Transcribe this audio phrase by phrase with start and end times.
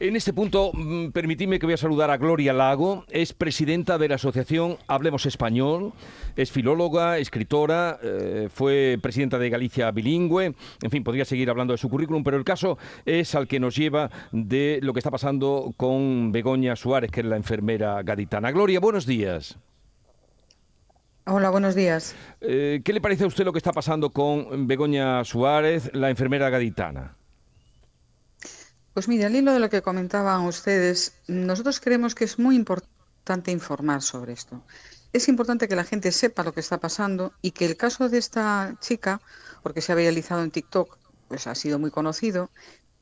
[0.00, 4.08] En este punto, mm, permitidme que voy a saludar a Gloria Lago, es presidenta de
[4.08, 5.92] la asociación Hablemos Español,
[6.36, 11.78] es filóloga, escritora, eh, fue presidenta de Galicia Bilingüe, en fin, podría seguir hablando de
[11.78, 15.74] su currículum, pero el caso es al que nos lleva de lo que está pasando
[15.76, 18.52] con Begoña Suárez, que es la enfermera gaditana.
[18.52, 19.58] Gloria, buenos días.
[21.26, 22.14] Hola, buenos días.
[22.40, 26.50] Eh, ¿Qué le parece a usted lo que está pasando con Begoña Suárez, la enfermera
[26.50, 27.16] gaditana?
[28.94, 33.50] Pues mire, al hilo de lo que comentaban ustedes, nosotros creemos que es muy importante
[33.50, 34.62] informar sobre esto.
[35.12, 38.18] Es importante que la gente sepa lo que está pasando y que el caso de
[38.18, 39.20] esta chica,
[39.62, 42.50] porque se ha realizado en TikTok, pues ha sido muy conocido,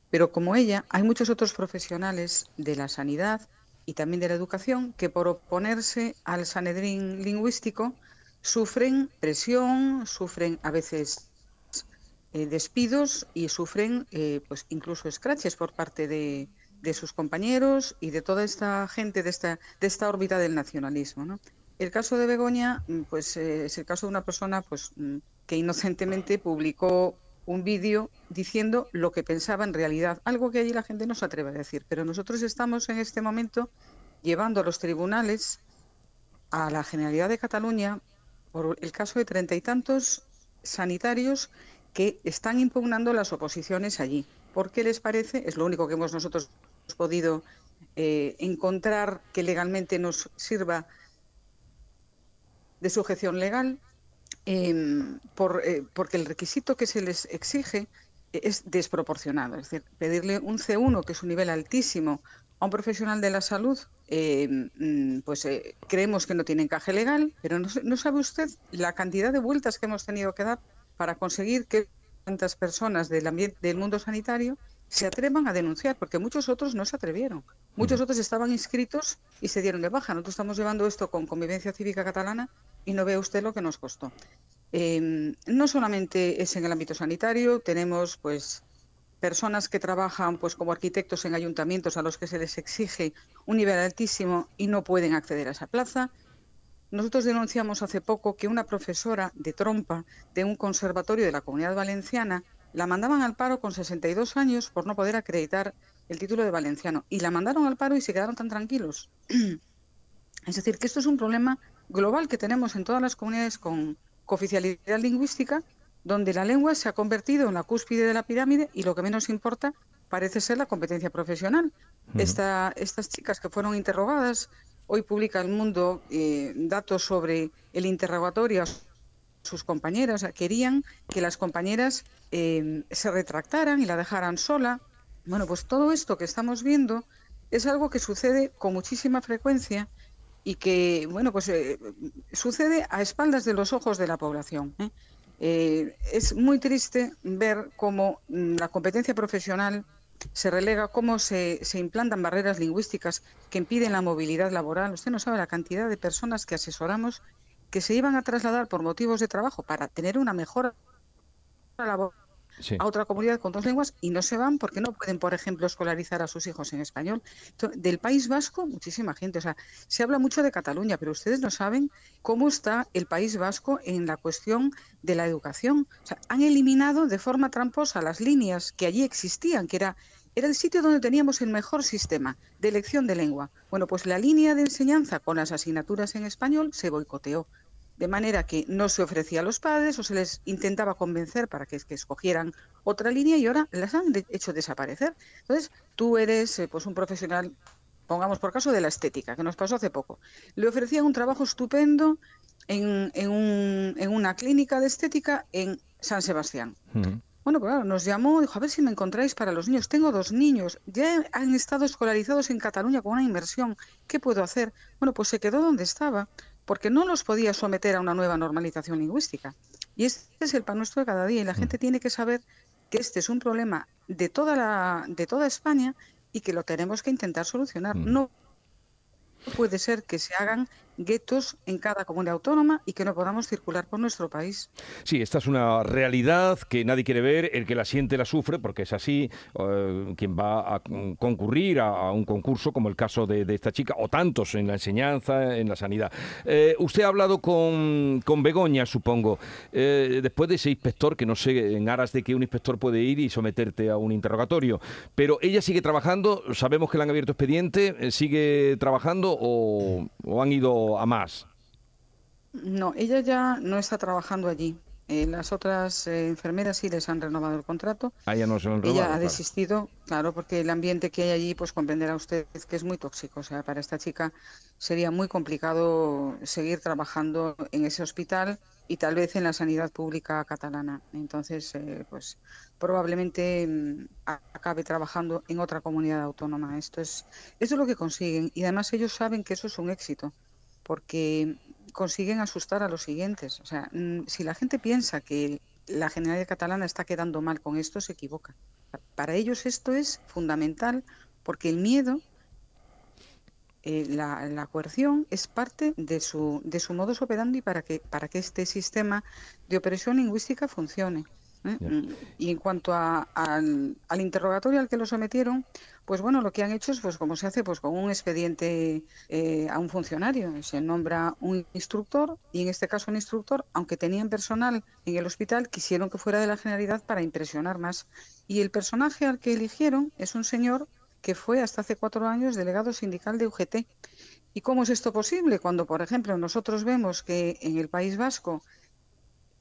[0.09, 3.41] pero como ella, hay muchos otros profesionales de la sanidad
[3.85, 7.93] y también de la educación que por oponerse al sanedrín lingüístico
[8.41, 11.29] sufren presión, sufren a veces
[12.33, 16.49] eh, despidos y sufren eh, pues incluso scratches por parte de,
[16.93, 21.39] sus compañeros y de toda esta gente de esta, de esta órbita del nacionalismo.
[21.79, 25.17] El caso de Begoña mm, pues, eh, es el caso de una persona pues, mm,
[25.45, 30.83] que inocentemente publicó un vídeo diciendo lo que pensaba en realidad, algo que allí la
[30.83, 31.85] gente no se atreve a decir.
[31.87, 33.69] Pero nosotros estamos en este momento
[34.21, 35.59] llevando a los tribunales
[36.51, 37.99] a la Generalidad de Cataluña
[38.51, 40.23] por el caso de treinta y tantos
[40.63, 41.49] sanitarios
[41.93, 44.25] que están impugnando las oposiciones allí.
[44.53, 45.43] ¿Por qué les parece?
[45.45, 46.49] Es lo único que hemos nosotros
[46.95, 47.43] podido
[47.95, 50.87] eh, encontrar que legalmente nos sirva
[52.79, 53.79] de sujeción legal,
[54.45, 55.19] em,
[55.63, 57.87] eh, porque el requisito que se les exige
[58.33, 59.55] es desproporcionado.
[59.55, 62.21] Es decir, pedirle un C1, que es un nivel altísimo,
[62.59, 67.33] a un profesional de la salud, em, pues eh, creemos que no tiene encaje legal,
[67.41, 70.59] pero no sabe usted la cantidad de vueltas que hemos tenido que dar
[70.97, 71.87] para conseguir que
[72.25, 74.57] tantas personas del, ambiente, del mundo sanitario
[74.89, 77.43] se atrevan a denunciar, porque muchos otros no se atrevieron.
[77.75, 80.13] Muchos otros estaban inscritos y se dieron de baja.
[80.13, 82.49] Nosotros estamos llevando esto con Convivencia Cívica Catalana
[82.85, 84.11] y no ve usted lo que nos costó.
[84.71, 88.63] Em, no solamente es en el ámbito sanitario, tenemos pues
[89.19, 93.13] personas que trabajan pues como arquitectos en ayuntamientos a los que se les exige
[93.45, 96.11] un nivel altísimo y no pueden acceder a esa plaza.
[96.89, 101.75] Nosotros denunciamos hace poco que una profesora de trompa de un conservatorio de la Comunidad
[101.75, 102.43] Valenciana
[102.73, 105.73] la mandaban al paro con 62 años por no poder acreditar
[106.07, 109.09] el título de valenciano y la mandaron al paro y se quedaron tan tranquilos.
[110.47, 111.59] es decir, que esto es un problema
[111.89, 115.63] global que tenemos en todas las comunidades con cooficialidad lingüística,
[116.03, 119.01] donde la lengua se ha convertido en la cúspide de la pirámide y lo que
[119.01, 119.73] menos importa
[120.07, 121.73] parece ser la competencia profesional.
[122.15, 124.49] estas chicas que fueron interrogadas
[124.89, 128.67] Hoy publica El Mundo eh, datos sobre el interrogatorio a
[129.43, 130.25] sus compañeras.
[130.33, 134.79] querían que las compañeras eh, se retractaran y la dejaran sola.
[135.25, 137.03] Bueno, pues todo esto que estamos viendo
[137.51, 139.89] es algo que sucede con muchísima frecuencia
[140.45, 141.77] y que, bueno, pues eh,
[142.31, 144.73] sucede a espaldas de los ojos de la población.
[145.39, 149.85] es muy triste ver cómo mm, la competencia profesional
[150.33, 154.93] se relega, cómo se, se, implantan barreras lingüísticas que impiden la movilidad laboral.
[154.93, 157.21] Usted no sabe la cantidad de personas que asesoramos
[157.69, 160.73] que se iban a trasladar por motivos de trabajo para tener una mejor
[162.79, 165.67] a otra comunidad con dos lenguas y no se van porque no pueden, por ejemplo,
[165.67, 167.21] escolarizar a sus hijos en español.
[167.75, 169.39] del País Vasco, muchísima gente.
[169.39, 169.55] O sea,
[169.87, 171.91] se habla mucho de Cataluña, pero ustedes no saben
[172.21, 174.71] cómo está el País Vasco en la cuestión
[175.03, 175.87] de la educación.
[176.03, 179.95] O sea, han eliminado de forma tramposa las líneas que allí existían, que era
[180.37, 183.49] era el sitio donde teníamos el mejor sistema de elección de lengua.
[183.71, 187.47] Bueno, pues la línea de enseñanza con las asignaturas en español se boicoteó
[187.97, 191.65] de manera que no se ofrecía a los padres o se les intentaba convencer para
[191.65, 192.53] que, que escogieran
[192.83, 195.15] otra línea y ahora las han hecho desaparecer.
[195.41, 197.51] Entonces, tú eres eh, pues un profesional,
[198.05, 200.19] pongamos por caso, de la estética, que nos pasó hace poco.
[200.55, 202.17] Le ofrecían un trabajo estupendo
[202.67, 206.75] en, en, una clínica de estética en San Sebastián.
[207.43, 209.87] Bueno, pues claro, nos llamó, dijo, a ver si me encontráis para los niños.
[209.87, 213.77] Tengo dos niños, ya han estado escolarizados en Cataluña con una inversión.
[214.05, 214.73] ¿Qué puedo hacer?
[214.99, 216.27] Bueno, pues se quedó donde estaba
[216.67, 219.55] porque no los podía someter a una nueva normalización lingüística.
[219.95, 221.55] Y este es el pan nuestro de cada día y la mm.
[221.55, 222.41] gente tiene que saber
[222.89, 225.95] que este es un problema de toda, la, de toda España
[226.33, 227.95] y que lo tenemos que intentar solucionar.
[227.95, 228.11] Mm.
[228.11, 228.29] No
[229.55, 230.67] puede ser que se hagan
[230.97, 234.69] guetos en cada comunidad autónoma y que no podamos circular por nuestro país.
[235.03, 238.59] Sí, esta es una realidad que nadie quiere ver, el que la siente la sufre,
[238.59, 239.29] porque es así,
[239.59, 240.81] eh, quien va a
[241.19, 245.57] concurrir a, un concurso como el caso de, esta chica, o tantos en la enseñanza,
[245.57, 246.11] en la sanidad.
[246.45, 249.39] Eh, usted ha hablado con, con Begoña, supongo,
[249.71, 253.01] eh, después de ese inspector, que no sé, en aras de que un inspector puede
[253.01, 254.81] ir y someterte a un interrogatorio,
[255.15, 260.09] pero ella sigue trabajando, sabemos que le han abierto expediente, sigue trabajando o
[260.41, 261.47] han ido a más?
[262.53, 264.77] No, ella ya no está trabajando allí.
[265.09, 268.11] Eh, las otras eh, enfermeras sí les han renovado el contrato.
[268.25, 271.29] Ah, ella no se lo han Ella ha desistido, claro, porque el ambiente que hay
[271.31, 273.39] allí, pues comprenderá usted que es muy tóxico.
[273.39, 274.33] O sea, para esta chica
[274.77, 280.43] sería muy complicado seguir trabajando en ese hospital y tal vez en la sanidad pública
[280.43, 280.99] catalana.
[281.13, 282.37] Entonces, eh, pues
[282.77, 286.77] probablemente mm, acabe trabajando en otra comunidad autónoma.
[286.77, 287.25] Esto es,
[287.61, 290.33] esto es lo que consiguen y además ellos saben que eso es un éxito
[290.87, 291.57] porque
[291.91, 293.59] consiguen asustar a los siguientes.
[293.59, 297.77] O sea, mm, si la gente piensa que la Generalidad Catalana está quedando mal con
[297.77, 298.55] esto, se equivoca.
[299.13, 301.03] Para ellos esto es fundamental
[301.43, 302.21] porque el miedo,
[303.83, 308.39] eh, la, coerción es parte de su, de su modus operandi para que, para que
[308.39, 309.25] este sistema
[309.67, 311.25] de opresión lingüística funcione.
[311.65, 311.77] ¿Eh?
[311.79, 315.65] Mm, y en cuanto al, interrogatorio al que lo sometieron,
[316.05, 319.03] pues bueno, lo que han hecho es, pues como se hace, pues con un expediente
[319.29, 320.63] eh, a un funcionario.
[320.63, 325.25] Se nombra un instructor y en este caso un instructor, aunque tenían personal en el
[325.25, 328.07] hospital, quisieron que fuera de la generalidad para impresionar más.
[328.47, 330.87] Y el personaje al que eligieron es un señor
[331.21, 333.85] que fue hasta hace cuatro años delegado sindical de UGT.
[334.53, 335.59] ¿Y cómo es esto posible?
[335.59, 338.63] Cuando, por ejemplo, nosotros vemos que en el País Vasco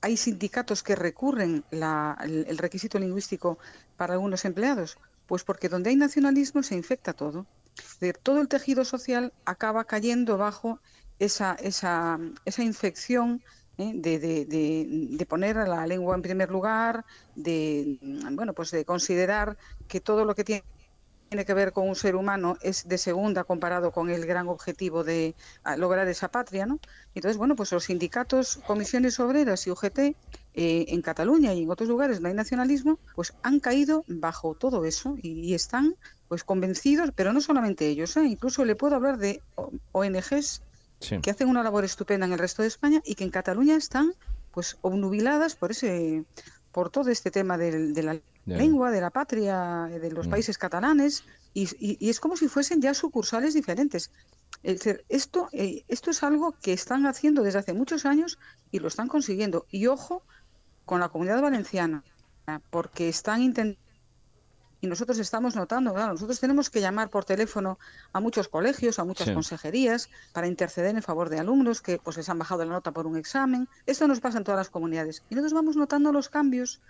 [0.01, 3.59] hay sindicatos que recurren el, requisito lingüístico
[3.97, 4.99] para algunos empleados?
[5.27, 7.47] Pues porque donde hay nacionalismo se infecta todo.
[8.23, 10.81] todo el tejido social acaba cayendo bajo
[11.19, 13.43] esa, esa, esa infección
[13.79, 13.93] ¿eh?
[13.95, 17.05] de, de, poner a la lengua en primer lugar,
[17.35, 17.99] de
[18.33, 19.57] bueno, pues de considerar
[19.89, 20.65] que todo lo que tiene
[21.29, 25.05] tiene que ver con un ser humano es de segunda comparado con el gran objetivo
[25.05, 25.35] de
[25.77, 26.79] lograr esa patria, ¿no?
[27.15, 30.15] Entonces, bueno, pues los sindicatos, comisiones obreras y UGT eh,
[30.55, 35.17] en Cataluña y en otros lugares no hay nacionalismo, pues han caído bajo todo eso
[35.21, 35.97] y, están
[36.29, 38.25] pues convencidos, pero no solamente ellos, ¿eh?
[38.25, 39.43] incluso le puedo hablar de
[39.93, 40.63] ONGs
[41.23, 44.13] que hacen una labor estupenda en el resto de España y que en Cataluña están
[44.53, 46.25] pues obnubiladas por ese
[46.73, 50.31] por todo este tema de la lengua, de la patria, de los mm.
[50.31, 54.11] países catalanes, y, es como si fuesen ya sucursales diferentes.
[54.63, 58.39] esto, eh, esto es algo que están haciendo desde hace muchos años
[58.71, 59.67] y lo están consiguiendo.
[59.71, 60.23] Y ojo
[60.85, 62.05] con la comunidad valenciana,
[62.71, 63.87] porque están intentando
[64.81, 67.79] y nosotros estamos notando, claro, nosotros tenemos que llamar por teléfono
[68.13, 72.29] a muchos colegios, a muchas consejerías para interceder en favor de alumnos que pues les
[72.29, 73.69] han bajado la nota por un examen.
[73.87, 76.81] Esto nos pasa en todas las comunidades y nosotros vamos notando los cambios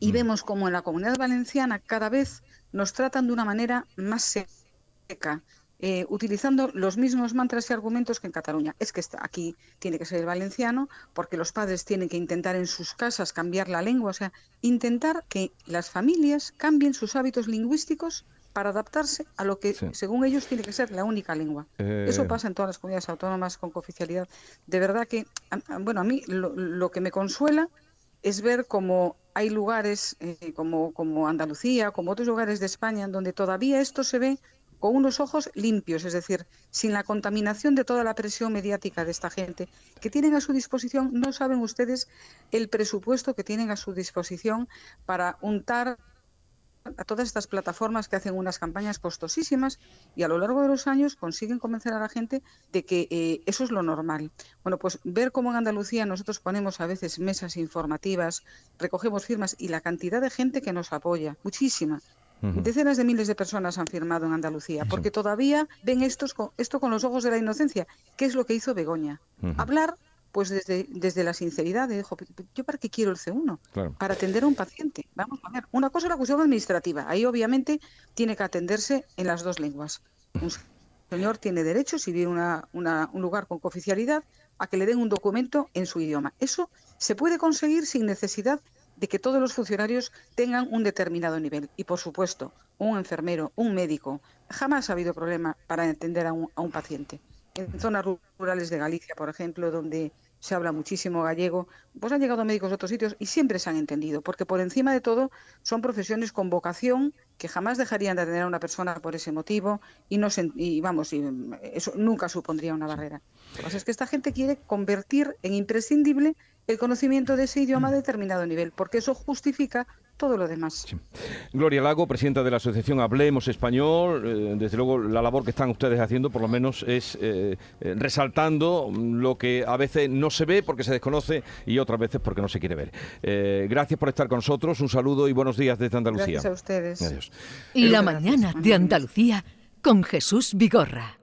[0.00, 0.12] y mm.
[0.12, 2.42] vemos como en la comunidad valenciana cada vez
[2.72, 4.22] nos tratan de una manera más
[5.08, 5.42] seca,
[5.80, 8.74] eh, utilizando los mismos mantras y argumentos que en Cataluña.
[8.78, 12.66] Es que aquí tiene que ser el valenciano, porque los padres tienen que intentar en
[12.66, 18.24] sus casas cambiar la lengua, o sea, intentar que las familias cambien sus hábitos lingüísticos
[18.52, 21.66] para adaptarse a lo que, según ellos, tiene que ser la única lengua.
[21.78, 22.06] Eh.
[22.08, 24.28] Eso pasa en todas las comunidades autónomas con cooficialidad.
[24.66, 25.26] De verdad que,
[25.80, 27.68] bueno, a mí lo, que me consuela
[28.22, 33.12] es ver cómo hay lugares eh, como, como Andalucía, como otros lugares de España, en
[33.12, 34.38] donde todavía esto se ve
[34.78, 39.10] con unos ojos limpios, es decir, sin la contaminación de toda la presión mediática de
[39.10, 39.68] esta gente
[40.00, 42.08] que tienen a su disposición, no saben ustedes
[42.52, 44.68] el presupuesto que tienen a su disposición
[45.04, 45.98] para untar
[46.96, 49.78] a todas estas plataformas que hacen unas campañas costosísimas
[50.16, 52.42] y a lo largo de los años consiguen convencer a la gente
[52.72, 54.30] de que eh, eso es lo normal.
[54.62, 58.42] Bueno, pues ver cómo en Andalucía nosotros ponemos a veces mesas informativas,
[58.78, 62.00] recogemos firmas y la cantidad de gente que nos apoya, muchísima,
[62.40, 66.92] Decenas de miles de personas han firmado en Andalucía, porque todavía ven estos esto con
[66.92, 69.20] los ojos de la inocencia, que es lo que hizo Begoña.
[69.56, 69.96] Hablar
[70.32, 72.16] pues desde, desde la sinceridad, de, dijo,
[72.54, 73.58] ¿yo para qué quiero el C1?
[73.98, 75.06] Para atender a un paciente.
[75.14, 77.80] Vamos a ver, una cosa es la cuestión administrativa, ahí obviamente
[78.14, 80.02] tiene que atenderse en las dos lenguas.
[80.40, 80.50] Un
[81.10, 84.22] señor tiene derecho, si vive una, un lugar con cooficialidad,
[84.58, 86.34] a que le den un documento en su idioma.
[86.40, 86.68] Eso
[86.98, 88.60] se puede conseguir sin necesidad
[88.96, 91.70] de que todos los funcionarios tengan un determinado nivel.
[91.76, 96.70] Y, por supuesto, un enfermero, un médico, jamás ha habido problema para atender a un,
[96.70, 97.20] paciente.
[97.58, 98.04] En zonas
[98.38, 101.66] rurales de Galicia, por ejemplo, donde se habla muchísimo gallego,
[101.98, 104.92] pues han llegado médicos de otros sitios y siempre se han entendido, porque por encima
[104.92, 109.16] de todo son profesiones con vocación que jamás dejarían de atender a una persona por
[109.16, 111.24] ese motivo y no y vamos, y
[111.72, 113.20] eso nunca supondría una barrera.
[113.50, 116.36] Lo que pasa es que esta gente quiere convertir en imprescindible
[116.68, 119.88] el conocimiento de ese idioma a determinado nivel, porque eso justifica
[120.18, 120.84] todo lo demás.
[121.52, 125.70] Gloria Lago, presidenta de la Asociación Hablemos Español, eh, desde luego la labor que están
[125.70, 130.44] ustedes haciendo por lo menos es eh, eh, resaltando lo que a veces no se
[130.44, 133.68] ve porque se desconoce y otras veces porque no se quiere ver.
[133.68, 136.40] gracias por estar con nosotros, un saludo y buenos días desde Andalucía.
[136.40, 137.02] Gracias a ustedes.
[137.02, 137.32] Adiós.
[137.72, 139.44] Y la mañana de Andalucía
[139.80, 141.18] con Jesús Vigorra.